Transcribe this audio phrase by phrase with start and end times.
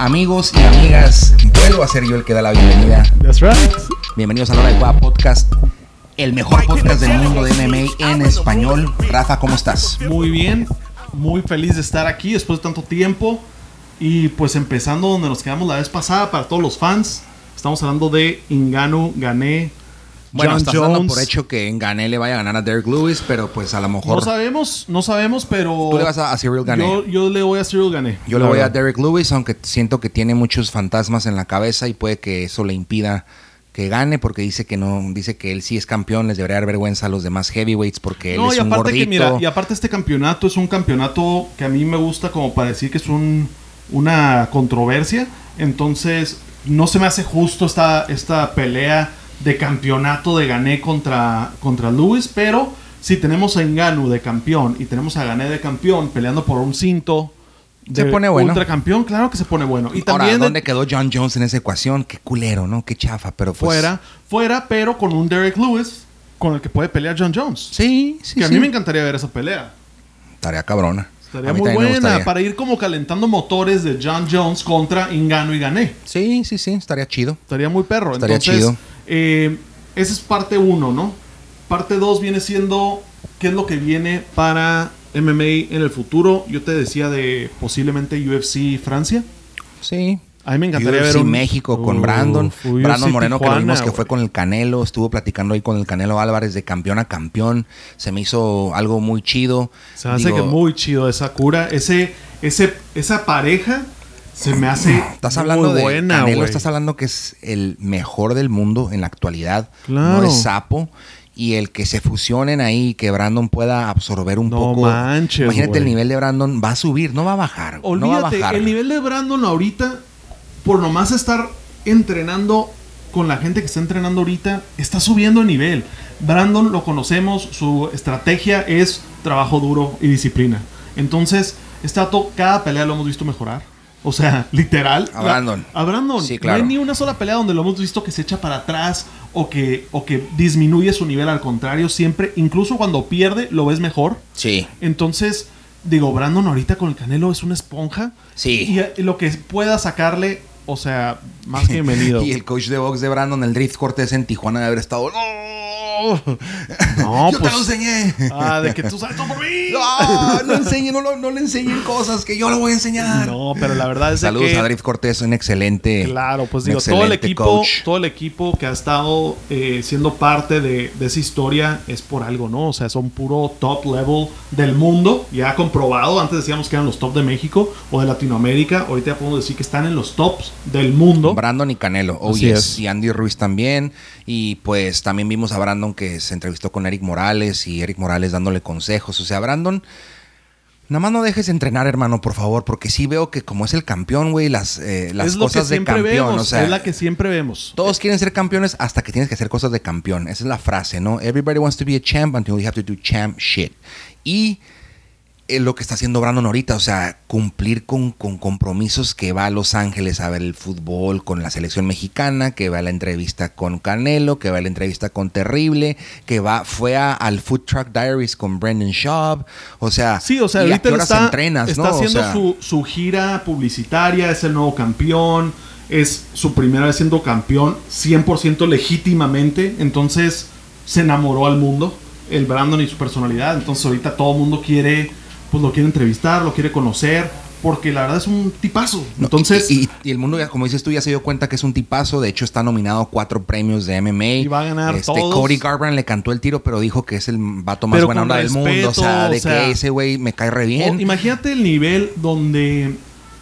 [0.00, 3.02] Amigos y amigas, vuelvo a ser yo el que da la bienvenida.
[3.20, 3.72] That's right.
[4.14, 5.52] Bienvenidos a la hora de Cueva Podcast,
[6.16, 8.94] el mejor podcast del mundo de MMA en español.
[9.10, 9.98] Rafa, ¿cómo estás?
[10.08, 10.68] Muy bien.
[11.12, 13.40] Muy feliz de estar aquí después de tanto tiempo.
[13.98, 17.22] Y pues empezando donde nos quedamos la vez pasada para todos los fans.
[17.56, 19.72] Estamos hablando de Ingano, Gané,
[20.32, 21.12] Bueno, John estás dando Jones.
[21.12, 23.80] por hecho que en Gané le vaya a ganar a Derek Lewis, pero pues a
[23.80, 25.88] lo mejor No sabemos, no sabemos, pero.
[25.90, 26.84] tú le vas a, a Cyril Gané.
[26.84, 28.18] Yo, yo le voy a Cyril Gané.
[28.26, 28.68] Yo le voy a.
[28.68, 32.64] Derek Lewis, aunque siento que tiene muchos fantasmas en la cabeza y puede que eso
[32.64, 33.24] le impida
[33.72, 36.66] que gane porque dice que no, dice que él sí es campeón, les debería dar
[36.66, 39.04] vergüenza a los demás heavyweights porque él No, es y un aparte gordito.
[39.04, 42.52] que mira, y aparte este campeonato es un campeonato que a mí me gusta como
[42.54, 43.48] para decir que es un,
[43.92, 45.28] una controversia.
[45.58, 51.90] Entonces, no se me hace justo esta, esta pelea de campeonato de Gané contra, contra
[51.90, 56.44] Lewis, pero si tenemos a Enganu de campeón y tenemos a Gané de campeón peleando
[56.44, 57.32] por un cinto
[57.86, 58.48] Se de pone bueno.
[58.52, 59.90] ultracampeón, claro que se pone bueno.
[59.94, 62.04] Y Ahora, también de- ¿dónde quedó John Jones en esa ecuación?
[62.04, 62.84] Qué culero, ¿no?
[62.84, 63.72] Qué chafa, pero pues...
[63.80, 66.04] fuera, fuera, pero con un Derek Lewis
[66.38, 67.68] con el que puede pelear John Jones.
[67.72, 68.54] Sí, sí, que a sí.
[68.54, 69.72] mí me encantaría ver esa pelea.
[70.40, 71.08] Tarea cabrona.
[71.24, 75.94] Estaría muy buena para ir como calentando motores de John Jones contra Ingano y Gané.
[76.04, 77.32] Sí, sí, sí, estaría chido.
[77.42, 78.14] Estaría muy perro.
[78.14, 78.76] Estaría Entonces, chido.
[79.08, 79.56] Eh,
[79.96, 81.12] esa es parte uno, ¿no?
[81.68, 83.02] Parte dos viene siendo
[83.38, 86.44] qué es lo que viene para MMA en el futuro.
[86.48, 89.24] Yo te decía de posiblemente UFC Francia.
[89.80, 90.20] Sí.
[90.44, 92.46] A mí me encantaría UFC ver un México con Uf, Brandon.
[92.46, 94.82] UFC Brandon Moreno que lo vimos que fue con el Canelo.
[94.82, 97.66] Estuvo platicando ahí con el Canelo Álvarez de campeón a campeón.
[97.96, 99.70] Se me hizo algo muy chido.
[99.94, 101.68] Se me hace Digo, que muy chido esa cura.
[101.70, 103.84] Ese, ese, esa pareja
[104.38, 108.34] se me hace Estás hablando muy de buena, Canelo, estás hablando que es el mejor
[108.34, 109.70] del mundo en la actualidad.
[109.86, 110.22] Claro.
[110.22, 110.88] No es sapo.
[111.34, 114.80] Y el que se fusionen ahí, que Brandon pueda absorber un No poco.
[114.82, 117.80] manches, Imagínate el nivel de Brandon va a subir, no va a bajar.
[117.80, 118.54] güey, no va a Olvídate, bajar.
[118.56, 120.00] el nivel de Brandon ahorita,
[120.64, 121.48] por nomás estar
[121.84, 122.70] entrenando
[123.12, 125.84] con la gente que está entrenando ahorita, está subiendo de nivel.
[126.20, 130.60] Brandon lo conocemos, su estrategia es trabajo duro y disciplina.
[130.96, 131.54] Entonces,
[131.94, 133.62] dato, cada pelea lo hemos visto mejorar.
[134.04, 135.10] O sea, literal.
[135.12, 135.66] A Brandon.
[135.74, 136.22] A Brandon.
[136.22, 136.58] Sí, claro.
[136.58, 139.06] No hay ni una sola pelea donde lo hemos visto que se echa para atrás
[139.32, 141.28] o que, o que disminuye su nivel.
[141.28, 144.18] Al contrario, siempre, incluso cuando pierde, lo ves mejor.
[144.34, 144.66] Sí.
[144.80, 145.48] Entonces,
[145.84, 148.12] digo, Brandon ahorita con el Canelo es una esponja.
[148.34, 148.66] Sí.
[148.96, 152.22] Y, y lo que pueda sacarle, o sea, más que bienvenido.
[152.22, 155.10] Y el coach de box de Brandon, el Drift Cortés en Tijuana, de haber estado.
[155.10, 155.47] ¡No!
[156.98, 158.14] No, Yo pues- te lo enseñé.
[158.32, 159.70] Ah, de que tú sabes todo por mí.
[159.72, 163.26] No, no enseñe, no, lo- no le enseñen cosas que yo le voy a enseñar.
[163.26, 164.58] No, pero la verdad es de Saludos que...
[164.58, 166.04] a Drift Cortés, un excelente.
[166.06, 167.82] Claro, pues digo, todo el equipo, coach.
[167.84, 172.22] todo el equipo que ha estado eh, siendo parte de, de esa historia es por
[172.22, 172.68] algo, ¿no?
[172.68, 176.20] O sea, son puro top level del mundo, ya comprobado.
[176.20, 178.86] Antes decíamos que eran los top de México o de Latinoamérica.
[178.88, 181.34] Ahorita ya podemos decir que están en los tops del mundo.
[181.34, 182.58] Brandon y Canelo, oh Así yes.
[182.58, 182.78] es.
[182.80, 183.92] Y Andy Ruiz también.
[184.26, 188.32] Y pues también vimos a Brandon que se entrevistó con Eric Morales y Eric Morales
[188.32, 189.20] dándole consejos.
[189.20, 189.82] O sea, Brandon,
[190.88, 193.74] nada más no dejes de entrenar, hermano, por favor, porque sí veo que como es
[193.74, 196.04] el campeón, güey, las, eh, las es cosas de campeón.
[196.04, 197.72] vemos, o sea, es la que siempre vemos.
[197.76, 200.28] Todos quieren ser campeones hasta que tienes que hacer cosas de campeón.
[200.28, 201.20] Esa es la frase, ¿no?
[201.20, 203.72] Everybody wants to be a champ until you have to do champ shit.
[204.24, 204.60] Y
[205.48, 209.46] es lo que está haciendo Brandon ahorita, o sea, cumplir con, con compromisos que va
[209.46, 212.90] a Los Ángeles a ver el fútbol con la selección mexicana, que va a la
[212.90, 217.40] entrevista con Canelo, que va a la entrevista con Terrible, que va, fue a- al
[217.40, 219.44] Food Truck Diaries con Brendan Schaub,
[219.78, 221.88] o sea, Sí, o sea, ¿y a ahorita está, entrenas, está no?
[221.88, 225.52] O haciendo sea, su, su gira publicitaria, es el nuevo campeón,
[225.88, 230.48] es su primera vez siendo campeón 100% legítimamente, entonces
[230.84, 231.96] se enamoró al mundo,
[232.30, 235.10] el Brandon y su personalidad, entonces ahorita todo el mundo quiere,
[235.50, 237.30] pues lo quiere entrevistar, lo quiere conocer,
[237.62, 239.04] porque la verdad es un tipazo.
[239.16, 241.48] No, Entonces, y, y- y el mundo, ya, como dices tú, ya se dio cuenta
[241.48, 242.20] que es un tipazo.
[242.20, 244.24] De hecho, está nominado a cuatro premios de MMA.
[244.26, 245.34] Y va a ganar este, todos.
[245.34, 248.22] Cody Garbrandt le cantó el tiro, pero dijo que es el vato más Pero buena
[248.22, 248.90] onda del mundo.
[248.90, 250.96] O sea, de o sea, que ese güey me cae re bien.
[250.98, 252.94] O imagínate el nivel donde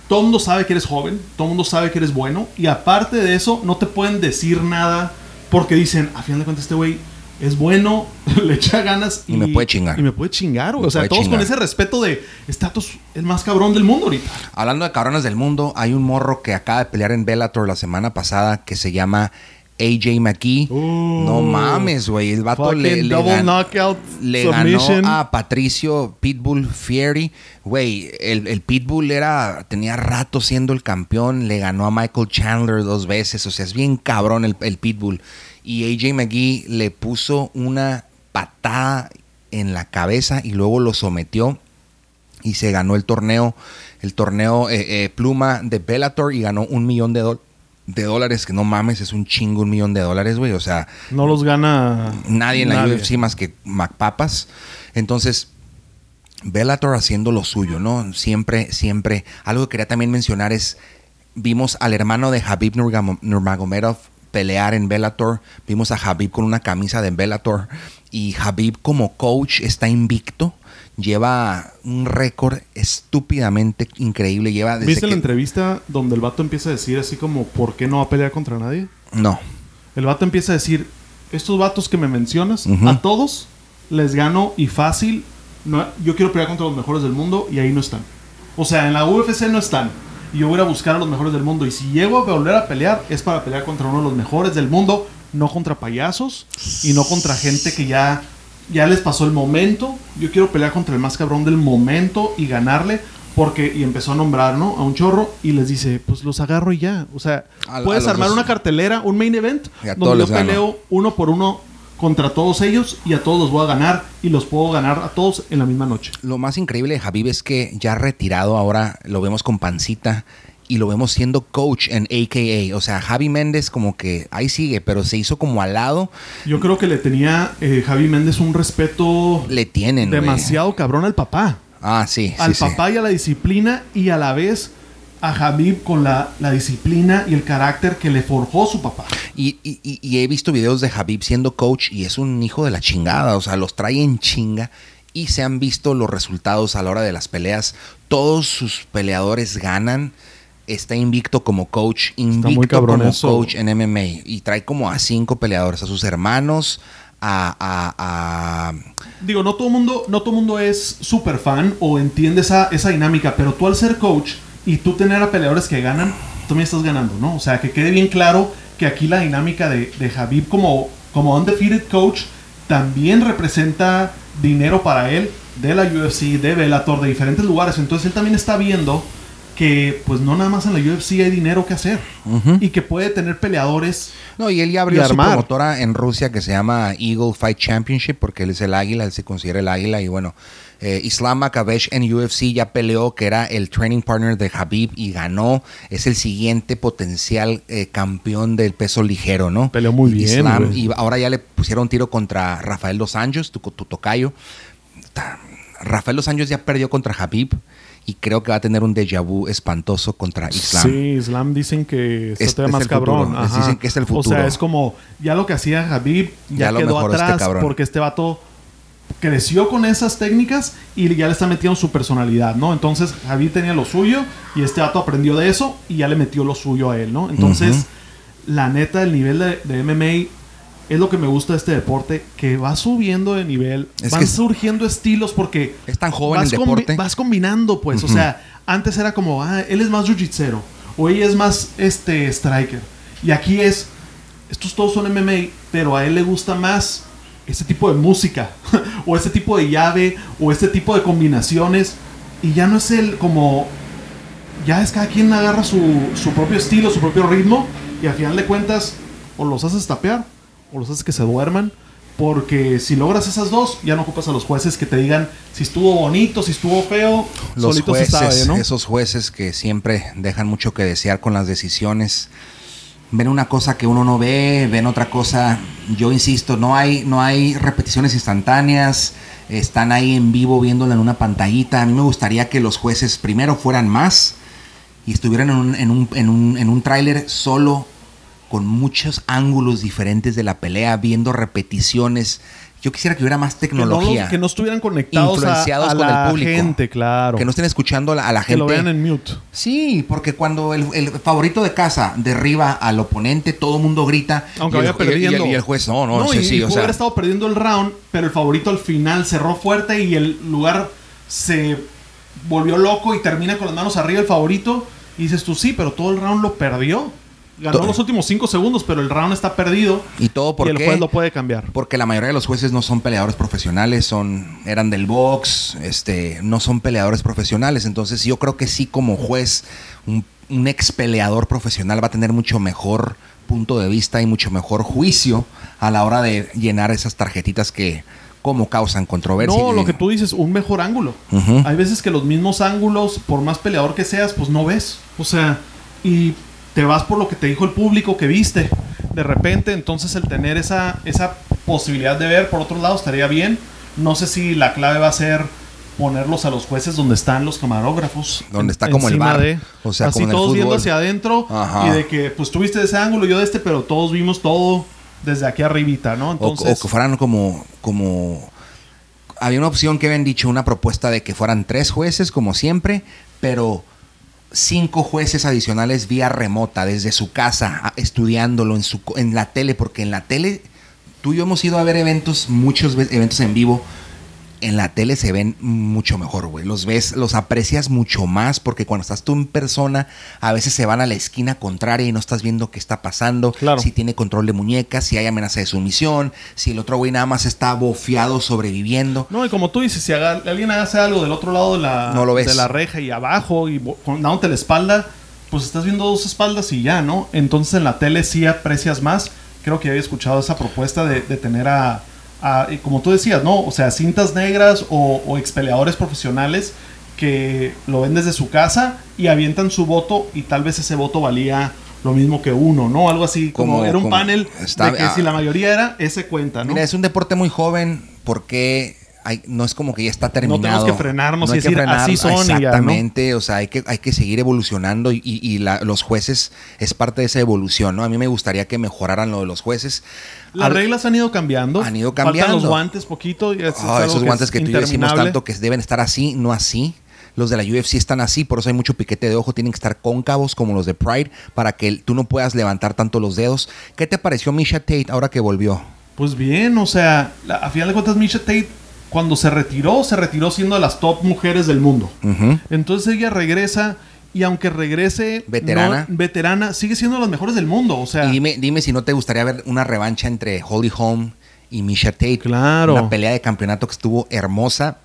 [0.08, 2.66] todo el mundo sabe que eres joven, todo el mundo sabe que eres bueno, y
[2.66, 5.12] aparte de eso, no te pueden decir nada
[5.50, 6.98] porque dicen, a final de cuentas, este güey
[7.40, 8.06] es bueno,
[8.42, 9.98] le echa ganas Y me puede chingar.
[9.98, 10.86] Y me puede chingar, güey.
[10.86, 11.38] O sea, todos chingar.
[11.38, 14.30] con ese respeto de Status, el más cabrón del mundo ahorita.
[14.54, 17.76] Hablando de cabrones del mundo, hay un morro que acaba de pelear en Bellator la
[17.76, 19.32] semana pasada que se llama
[19.78, 20.68] AJ McKee.
[20.70, 22.32] Uh, no mames, güey.
[22.32, 25.02] El vato le, le double gan- knockout le submission.
[25.02, 27.30] ganó a Patricio Pitbull Fieri.
[27.64, 31.46] Güey, el, el Pitbull era, tenía rato siendo el campeón.
[31.48, 33.46] Le ganó a Michael Chandler dos veces.
[33.46, 35.20] O sea, es bien cabrón el, el Pitbull.
[35.66, 39.10] Y AJ McGee le puso una patada
[39.50, 41.58] en la cabeza y luego lo sometió.
[42.42, 43.56] y se ganó el torneo,
[44.02, 47.46] el torneo eh, eh, pluma de Bellator y ganó un millón de, dólares
[47.86, 50.52] de dólares, que no mames, es un chingo, un millón de dólares, güey.
[50.52, 50.88] O sea.
[51.10, 52.12] No los gana.
[52.28, 54.48] Nadie en la UFC más que MacPapas.
[54.94, 55.48] Entonces,
[56.42, 58.12] Bellator haciendo lo suyo, ¿no?
[58.12, 59.24] Siempre, siempre.
[59.44, 60.78] Algo que quería también mencionar es.
[61.34, 62.76] Vimos al hermano de Habib
[63.20, 63.98] Nurmagomedov
[64.30, 65.40] pelear en Bellator.
[65.66, 67.68] Vimos a Habib con una camisa de Bellator.
[68.10, 70.54] Y Habib, como coach, está invicto
[70.96, 74.52] lleva un récord estúpidamente increíble.
[74.52, 77.98] Lleva ¿Viste la entrevista donde el vato empieza a decir así como ¿por qué no
[77.98, 78.88] va a pelear contra nadie?
[79.12, 79.38] No.
[79.94, 80.86] El vato empieza a decir,
[81.32, 83.48] estos vatos que me mencionas, a todos
[83.90, 85.24] les gano y fácil.
[85.64, 88.00] No, yo quiero pelear contra los mejores del mundo y ahí no están.
[88.56, 89.90] O sea, en la UFC no están.
[90.32, 91.66] Y yo voy a buscar a los mejores del mundo.
[91.66, 94.54] Y si llego a volver a pelear, es para pelear contra uno de los mejores
[94.54, 96.46] del mundo, no contra payasos
[96.82, 98.22] y no contra gente que ya
[98.72, 99.94] ya les pasó el momento.
[100.18, 103.00] Yo quiero pelear contra el más cabrón del momento y ganarle.
[103.34, 104.76] Porque, y empezó a nombrar, ¿no?
[104.78, 107.06] A un chorro y les dice, pues los agarro y ya.
[107.14, 107.44] O sea,
[107.84, 109.68] puedes armar una cartelera, un main event,
[109.98, 111.60] donde yo peleo uno por uno
[111.96, 115.08] contra todos ellos y a todos los voy a ganar y los puedo ganar a
[115.08, 116.12] todos en la misma noche.
[116.22, 120.24] Lo más increíble de Javib es que ya retirado ahora lo vemos con pancita
[120.68, 122.76] y lo vemos siendo coach en AKA.
[122.76, 126.10] O sea, Javi Méndez como que ahí sigue, pero se hizo como al lado.
[126.44, 129.44] Yo creo que le tenía eh, Javi Méndez un respeto.
[129.48, 130.10] Le tienen.
[130.10, 131.58] Demasiado cabrón al papá.
[131.80, 132.34] Ah, sí.
[132.38, 134.72] Al papá y a la disciplina y a la vez
[135.28, 139.04] a Javib con la, disciplina y el carácter que le forjó su papá.
[139.34, 142.80] Y, y, he visto videos de Javib siendo coach y es un hijo de la
[142.80, 143.36] chingada.
[143.36, 144.70] O sea, los trae en chinga
[145.12, 147.74] y se han visto los resultados a la hora de las peleas.
[148.08, 150.12] Todos sus peleadores ganan
[150.66, 155.82] está invicto como coach, invicto como coach en MMA y trae como a cinco peleadores,
[155.82, 156.80] a sus hermanos,
[157.20, 158.72] a,
[159.20, 163.34] digo no todo mundo no todo mundo es super fan o entiende esa, esa dinámica,
[163.36, 164.34] pero tú al ser coach
[164.66, 166.12] y tú tener a peleadores que ganan,
[166.48, 167.36] tú me estás ganando, ¿no?
[167.36, 171.36] O sea, que quede bien claro que aquí la dinámica de, de Javib como, como
[171.36, 172.22] undefeated coach
[172.66, 175.30] también representa dinero para él
[175.62, 177.78] de la UFC, de Bellator, de diferentes lugares.
[177.78, 179.02] Entonces él también está viendo
[179.56, 181.98] que pues no nada más en la UFC hay dinero que hacer
[182.60, 184.12] y que puede tener peleadores.
[184.38, 188.16] No, y él ya abrió su promotora en Rusia que se llama Eagle Fight Championship
[188.20, 190.34] porque él es el águila, él se considera el águila y bueno,
[190.80, 195.12] eh, Islam Makabesh en UFC ya peleó que era el training partner de Habib y
[195.12, 199.72] ganó, es el siguiente potencial eh, campeón del peso ligero, ¿no?
[199.72, 200.44] Peleó muy bien.
[200.74, 204.34] y ahora ya le pusieron tiro contra Rafael Dos Anjos, tu, tu tocayo.
[205.80, 207.54] Rafael Dos Anjos ya perdió contra Habib
[208.06, 210.84] y creo que va a tener un déjà vu espantoso contra Islam.
[210.84, 213.36] Sí, Islam dicen que está más cabrón.
[213.54, 214.36] Dicen que es el futuro.
[214.36, 217.98] O sea, es como ya lo que hacía Habib ya, quedó este atrás porque este
[217.98, 218.40] vato
[219.18, 222.72] creció con esas técnicas y ya le está metiendo su personalidad, ¿no?
[222.72, 224.24] Entonces Habib tenía lo suyo
[224.54, 227.28] y este vato aprendió de eso y ya le metió lo suyo a él, ¿no?
[227.28, 227.86] Entonces,
[228.46, 230.30] la neta, el nivel de, de MMA
[230.88, 234.86] es lo que me gusta de este deporte, que va subiendo de nivel, van surgiendo
[234.86, 235.74] estilos porque...
[235.86, 236.94] Es tan joven el deporte.
[236.96, 240.58] vas combinando, pues, o sea, antes era como, ah, él es más jiu-jitsu,
[240.96, 242.80] o ella es más, este, striker.
[243.22, 243.88] Y aquí es,
[244.48, 247.02] estos todos son MMA, pero a él le gusta más
[247.48, 248.50] este tipo de música,
[249.06, 251.94] o este tipo de llave, o este tipo de combinaciones,
[252.42, 253.66] y ya no es el como...
[254.66, 255.80] Ya es cada quien agarra su,
[256.14, 257.66] su propio estilo, su propio ritmo,
[258.02, 258.94] y al final de cuentas,
[259.36, 260.24] o los haces tapear,
[260.72, 261.72] o los haces que se duerman.
[262.16, 265.64] Porque si logras esas dos, ya no ocupas a los jueces que te digan si
[265.64, 267.26] estuvo bonito, si estuvo feo.
[267.56, 272.30] Los jueces, esos jueces que siempre dejan mucho que desear con las decisiones.
[273.10, 275.58] Ven una cosa que uno no ve, ven otra cosa.
[275.96, 279.12] Yo insisto, no hay, no hay repeticiones instantáneas.
[279.50, 281.82] Están ahí en vivo viéndola en una pantallita.
[281.82, 284.36] A mí me gustaría que los jueces primero fueran más
[285.06, 287.86] y estuvieran en un, en un, en un, en un tráiler solo
[288.48, 292.40] con muchos ángulos diferentes de la pelea, viendo repeticiones.
[292.82, 294.28] Yo quisiera que hubiera más tecnología.
[294.28, 296.50] Que no, estuvieran conectados influenciados con el público.
[296.50, 297.36] gente, claro.
[297.36, 298.52] Que no estén escuchando a la, gente.
[298.52, 299.32] Que lo vean en mute.
[299.50, 304.46] Sí, porque cuando el, favorito de casa derriba al oponente, todo el mundo grita.
[304.60, 305.46] Aunque vaya perdiendo.
[305.46, 307.92] Y el, juez, no, no, no sí, sí, o sea, haber estado perdiendo el round,
[308.12, 310.88] pero el favorito al final cerró fuerte y el lugar
[311.26, 311.78] se
[312.48, 314.86] volvió loco y termina con las manos arriba el favorito.
[315.18, 317.10] Y dices tú, sí, pero todo el round lo perdió.
[317.58, 320.02] Ganó los últimos 5 segundos, pero el round está perdido.
[320.18, 320.72] Y todo porque.
[320.72, 321.72] el juez lo puede cambiar.
[321.72, 326.40] Porque la mayoría de los jueces no son peleadores profesionales, son eran del box, este,
[326.42, 327.86] no son peleadores profesionales.
[327.86, 329.64] Entonces, yo creo que sí, como juez,
[330.06, 334.50] un, un ex peleador profesional va a tener mucho mejor punto de vista y mucho
[334.50, 335.44] mejor juicio
[335.80, 338.04] a la hora de llenar esas tarjetitas que
[338.42, 339.60] cómo causan controversia.
[339.60, 341.14] No, Y- lo que tú dices, un mejor ángulo.
[341.64, 344.98] Hay veces que los mismos ángulos, por más peleador que seas, pues no ves.
[345.18, 345.58] O sea,
[346.04, 346.34] y
[346.76, 348.68] te vas por lo que te dijo el público que viste.
[349.14, 353.58] De repente, entonces el tener esa, esa posibilidad de ver, por otro lado, estaría bien.
[353.96, 355.40] No sé si la clave va a ser
[355.96, 358.44] ponerlos a los jueces donde están los camarógrafos.
[358.52, 359.40] Donde está como el bar.
[359.40, 361.88] de- O sea, así como en el todos viendo hacia adentro Ajá.
[361.88, 364.84] y de que pues tuviste ese ángulo, yo de este, pero todos vimos todo
[365.24, 366.28] desde aquí arribita, ¿no?
[366.28, 368.50] O, Entonces, o que fueran como, como...
[369.40, 373.02] Había una opción que habían dicho, una propuesta de que fueran tres jueces, como siempre,
[373.40, 373.82] pero
[374.56, 380.02] cinco jueces adicionales vía remota, desde su casa, estudiándolo en, su, en la tele, porque
[380.02, 380.62] en la tele,
[381.20, 383.84] tú y yo hemos ido a ver eventos, muchos ve- eventos en vivo,
[384.60, 386.64] en la tele se ven mucho mejor, güey.
[386.64, 390.08] Los ves, los aprecias mucho más porque cuando estás tú en persona,
[390.40, 393.52] a veces se van a la esquina contraria y no estás viendo qué está pasando.
[393.52, 393.80] Claro.
[393.80, 397.26] Si tiene control de muñecas, si hay amenaza de sumisión, si el otro güey nada
[397.26, 399.26] más está bofeado sobreviviendo.
[399.30, 402.12] No, y como tú dices, si haga- alguien hace algo del otro lado de la,
[402.14, 402.46] No lo ves.
[402.46, 405.06] de la reja y abajo y dándote la espalda,
[405.50, 407.28] pues estás viendo dos espaldas y ya, ¿no?
[407.32, 409.30] Entonces en la tele sí aprecias más.
[409.62, 412.02] Creo que había escuchado esa propuesta de, de tener a,
[412.42, 413.60] a- como tú decías, ¿no?
[413.64, 416.72] O sea, cintas negras o, o expeleadores profesionales
[417.16, 421.20] que lo ven desde su casa y avientan su voto y tal vez ese voto
[421.20, 421.72] valía
[422.04, 423.08] lo mismo que uno, ¿no?
[423.08, 425.12] Algo así, como, Como- era un como- panel está- de que ah.
[425.14, 426.72] si la mayoría era, ese cuenta, ¿no?
[426.72, 430.62] Mira, es un deporte muy joven porque hay, no es como que ya está terminado.
[430.62, 432.56] tenemos que frenarnos y hay que decir, así son y ya, ¿no?
[432.56, 436.52] Exactamente, o sea, hay que, hay que seguir evolucionando y, y- y la- los jueces
[436.78, 438.04] es parte de esa evolución, ¿no?
[438.04, 440.02] A mí me gustaría que mejoraran lo de los jueces.
[440.54, 441.82] Las Al- reglas han ido cambiando.
[441.82, 442.54] Han ido Faltan cambiando.
[442.56, 443.52] los guantes poquito.
[443.52, 446.00] es Ah, esos que guantes es que tú y yo decimos tanto que deben estar
[446.00, 446.94] así, no así.
[447.34, 449.52] Los de la UFC están así, por eso hay mucho piquete de ojo.
[449.52, 453.20] Tienen que estar cóncavos como los de Pride para que tú no puedas levantar tanto
[453.20, 453.68] los dedos.
[453.94, 455.82] ¿Qué te pareció Misha Tate ahora que volvió?
[456.14, 458.68] Pues bien, o sea, la- a final de cuentas, Misha Tate,
[459.10, 462.10] cuando se retiró, se retiró siendo de las top mujeres del mundo.
[462.70, 463.96] Entonces ella regresa
[464.34, 466.04] y aunque regrese Veterana.
[466.08, 467.98] no- veterana, sigue siendo de las mejores del mundo.
[467.98, 471.32] O sea, Y dime, dime si no te gustaría ver una revancha entre Holly Holm
[471.70, 472.38] y Misha Tate.
[472.38, 472.92] Claro.
[472.92, 474.98] Una pelea de campeonato que estuvo hermosa.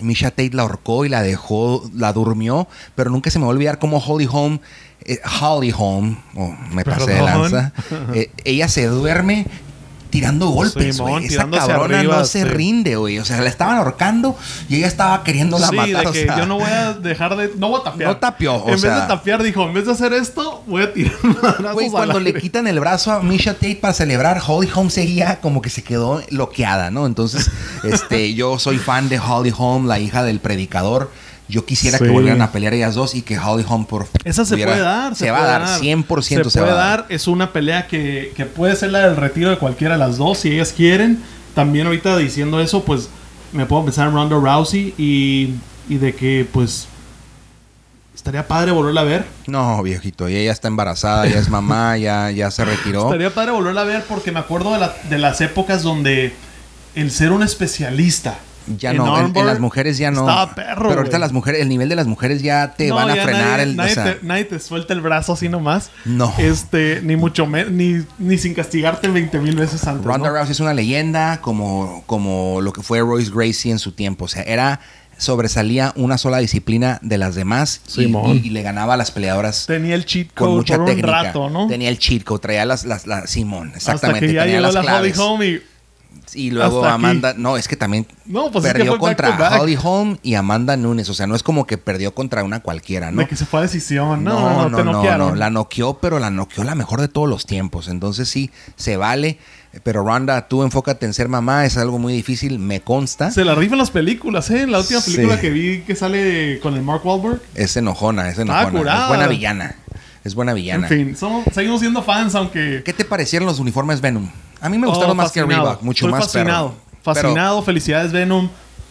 [0.00, 3.54] Misha Tate la ahorcó y la dejó, la durmió, pero nunca se me va a
[3.54, 4.58] olvidar cómo Holly Holm,
[5.04, 7.72] eh, Holly Holm, oh, me pasé de lanza,
[8.14, 9.46] eh, ella se duerme
[10.16, 11.26] tirando golpes, güey.
[11.26, 12.44] Esa cabrona arriba, no se sí.
[12.44, 13.18] rinde, güey.
[13.18, 14.36] O sea, la estaban ahorcando
[14.68, 16.02] y ella estaba queriéndola sí, matar.
[16.04, 16.38] de o que sea.
[16.38, 17.52] yo no voy a dejar de.
[17.56, 18.10] No voy a tapear.
[18.10, 20.92] No tapeó, o En vez de tapear, dijo: en vez de hacer esto, voy a
[20.92, 21.12] tirar
[21.74, 22.40] Güey, cuando le aire".
[22.40, 26.22] quitan el brazo a Misha Tate para celebrar, Holly Holm seguía como que se quedó
[26.30, 27.04] bloqueada, ¿no?
[27.06, 27.50] Entonces,
[27.84, 31.10] este, yo soy fan de Holly Holm, la hija del predicador.
[31.48, 34.54] Yo quisiera que volvieran a pelear ellas dos y que Holly Holm por Esa se
[34.54, 35.14] pudiera- puede dar.
[35.14, 37.06] Se, va puede a dar, 100% se, puede dar.
[37.08, 40.38] Es una pelea que, que puede ser la del retiro de cualquiera de las dos,
[40.38, 41.22] si ellas quieren.
[41.54, 43.08] También ahorita diciendo eso, pues
[43.52, 45.54] me puedo pensar en Ronda Rousey y,
[45.88, 46.88] y de que, pues,
[48.14, 49.24] estaría padre volverla a ver.
[49.46, 53.04] No, viejito, y ella está embarazada, ya es mamá, ya, ya se retiró.
[53.04, 56.34] Estaría padre volverla a ver porque me acuerdo de, la- de las épocas donde
[56.96, 58.38] el ser un especialista.
[58.78, 60.20] Ya en no, en, las mujeres ya no.
[60.20, 60.88] Estaba perro.
[60.88, 63.58] Pero ahorita las mujeres, el nivel de las mujeres ya te No, van a frenar
[63.58, 63.70] nadie, el.
[63.70, 65.90] o nadie, sea, te, nadie te suelta el brazo así nomás.
[66.04, 66.32] No.
[66.38, 70.04] Este, ni mucho menos, ni, ni sin castigarte 20 mil veces antes.
[70.04, 70.34] Ronda ¿no?
[70.34, 74.24] Rousey es una leyenda como, como lo que fue Royce Gracie en su tiempo.
[74.24, 74.80] O sea, era
[75.18, 78.36] sobresalía una sola disciplina de las demás y, Simón.
[78.42, 80.86] y- y le ganaba a las peleadoras Tenía el cheat con code mucha por un
[80.88, 81.22] técnica.
[81.22, 81.66] rato, ¿no?
[81.68, 84.26] Tenía el cheat code, traía las, las, las- Simón, Hasta exactamente.
[84.26, 85.16] que ya tenía llegó las la claves.
[86.34, 86.50] Y...
[86.50, 87.04] Luego hasta aquí.
[87.04, 89.60] Amanda, no, es que también No, pues es que perdió back contra back.
[89.62, 91.08] Holly Holm y Amanda Nunes.
[91.08, 93.20] O sea, no es como que perdió contra una cualquiera, ¿no?
[93.22, 94.24] De que se fue a decisión.
[94.24, 97.28] No, no, no, no, te no, la noqueó, pero la noqueó la mejor de todos
[97.28, 97.88] los tiempos.
[97.88, 99.38] Entonces sí, se vale.
[99.82, 103.30] Pero Ronda, tú enfócate en ser mamá, es algo muy difícil, me consta.
[103.30, 104.66] Se la rifan las películas, ¿eh?
[104.66, 105.12] La última Sí.
[105.12, 107.42] película que vi que sale con el Mark Wahlberg.
[107.54, 108.70] Es enojona, es Ah, enojona.
[108.70, 109.02] curada.
[109.02, 109.76] Es buena villana.
[110.24, 110.88] Es buena villana.
[110.88, 112.82] En fin, somos, seguimos siendo fans, aunque...
[112.84, 114.30] ¿Qué te parecieron los uniformes Venom?
[114.60, 115.44] A mí me gustaron Oh, más que.
[115.44, 116.68] Reebok, mucho Estoy más fascinado.
[116.70, 116.80] perro.
[117.02, 118.48] Fascinado, felicidades Venom.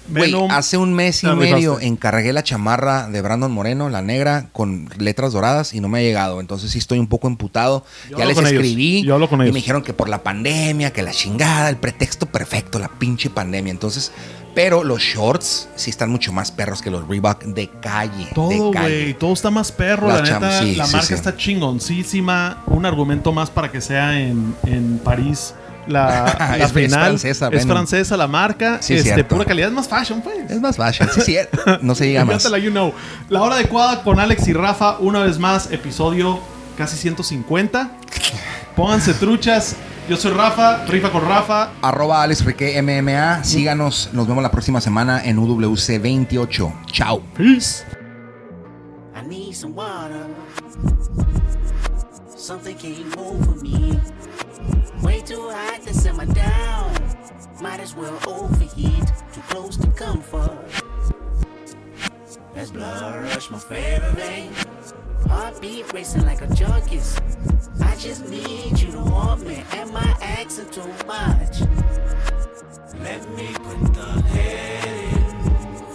[0.08, 4.90] Güey, hace un mes y medio encargué la chamarra de Brandon Moreno, la negra, con
[4.98, 6.40] letras doradas y no me ha llegado.
[6.42, 7.84] Entonces sí estoy un poco emputado.
[8.10, 11.02] Yo ya les escribí Yo hablo con y me dijeron que por la pandemia, que
[11.02, 13.72] la chingada, el pretexto perfecto, la pinche pandemia.
[13.72, 14.12] Entonces,
[14.54, 18.28] pero los shorts sí están mucho más perros que los Reebok de calle.
[18.34, 19.14] Todo, güey.
[19.16, 20.08] Todo está más perro.
[20.08, 21.14] La La, cham- neta, sí, la sí, marca sí.
[21.14, 22.64] está chingoncísima.
[22.68, 25.54] Un argumento más para que sea en, en París.
[25.88, 27.06] La, la Es- es final.
[27.08, 28.78] francesa, Es francesa la marca.
[28.82, 29.36] Sí, este, cierto.
[29.36, 29.68] pura calidad.
[29.70, 30.50] Es más fashion, pues.
[30.50, 31.10] Es más fashion.
[31.14, 31.38] Sí, sí,
[31.82, 32.44] no se diga más.
[32.44, 32.94] Cántala, you know.
[33.30, 34.98] La hora adecuada con Alex y Rafa.
[35.00, 36.40] Una vez más, episodio
[36.78, 37.92] casi 150.
[38.76, 39.76] Pónganse truchas.
[40.10, 41.70] Yo soy Rafa, Rifa con Rafa.
[41.82, 43.44] Arroba Alex Rique MMA.
[43.44, 44.10] Síganos.
[44.14, 46.74] Nos vemos la próxima semana en UWC 28.
[46.92, 47.22] Chao.
[47.36, 47.84] Peace.
[49.16, 50.28] I need some water.
[52.38, 53.98] Something came over me.
[55.26, 56.94] Too hot to simmer down.
[57.60, 59.08] Might as well overheat.
[59.34, 60.56] Too close to comfort.
[62.54, 64.52] That's blood rush, my favorite vein.
[65.28, 67.20] Heartbeat racing like a junkie's.
[67.82, 69.64] I just need you to want me.
[69.72, 71.62] Am I asking too much?
[73.02, 75.24] Let me put the head in.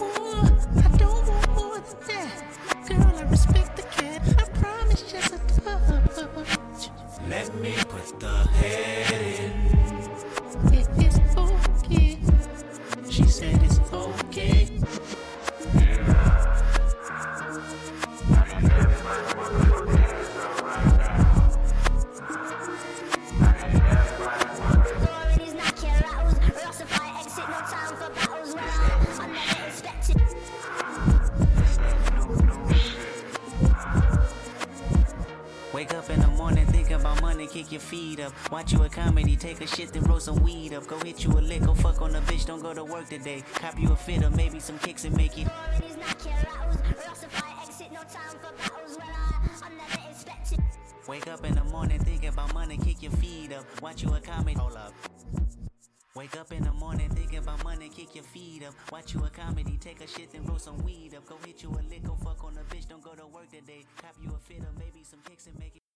[0.03, 0.43] Ooh,
[0.77, 2.89] I don't want more than that.
[2.89, 4.23] Girl, I respect the cat.
[4.41, 6.91] I promise just a touch.
[7.29, 8.90] Let me put the head
[37.41, 38.33] money, kick your feet up.
[38.53, 40.87] Watch you a comedy, take a shit, then roll some weed up.
[40.87, 43.43] Go hit you a lick, go fuck on the bitch, don't go to work today.
[43.55, 45.47] Cop you a fit or maybe some kicks and make it.
[45.47, 46.81] Authorities knock your aroused.
[46.85, 48.99] Rastafari exit, no time for battles.
[48.99, 50.61] Well, I, I never expected.
[51.09, 53.65] Wake up in the morning, think about money, kick your feet up.
[53.81, 54.93] Watch you a comedy, hold up.
[56.15, 58.75] Wake up in the morning, think about money, kick your feet up.
[58.93, 61.25] Watch you a comedy, take a shit, then roll some weed up.
[61.27, 63.87] Go hit you a lick, go fuck on the bitch, don't go to work today.
[64.03, 65.90] Cop you a fit or maybe some kicks and make it.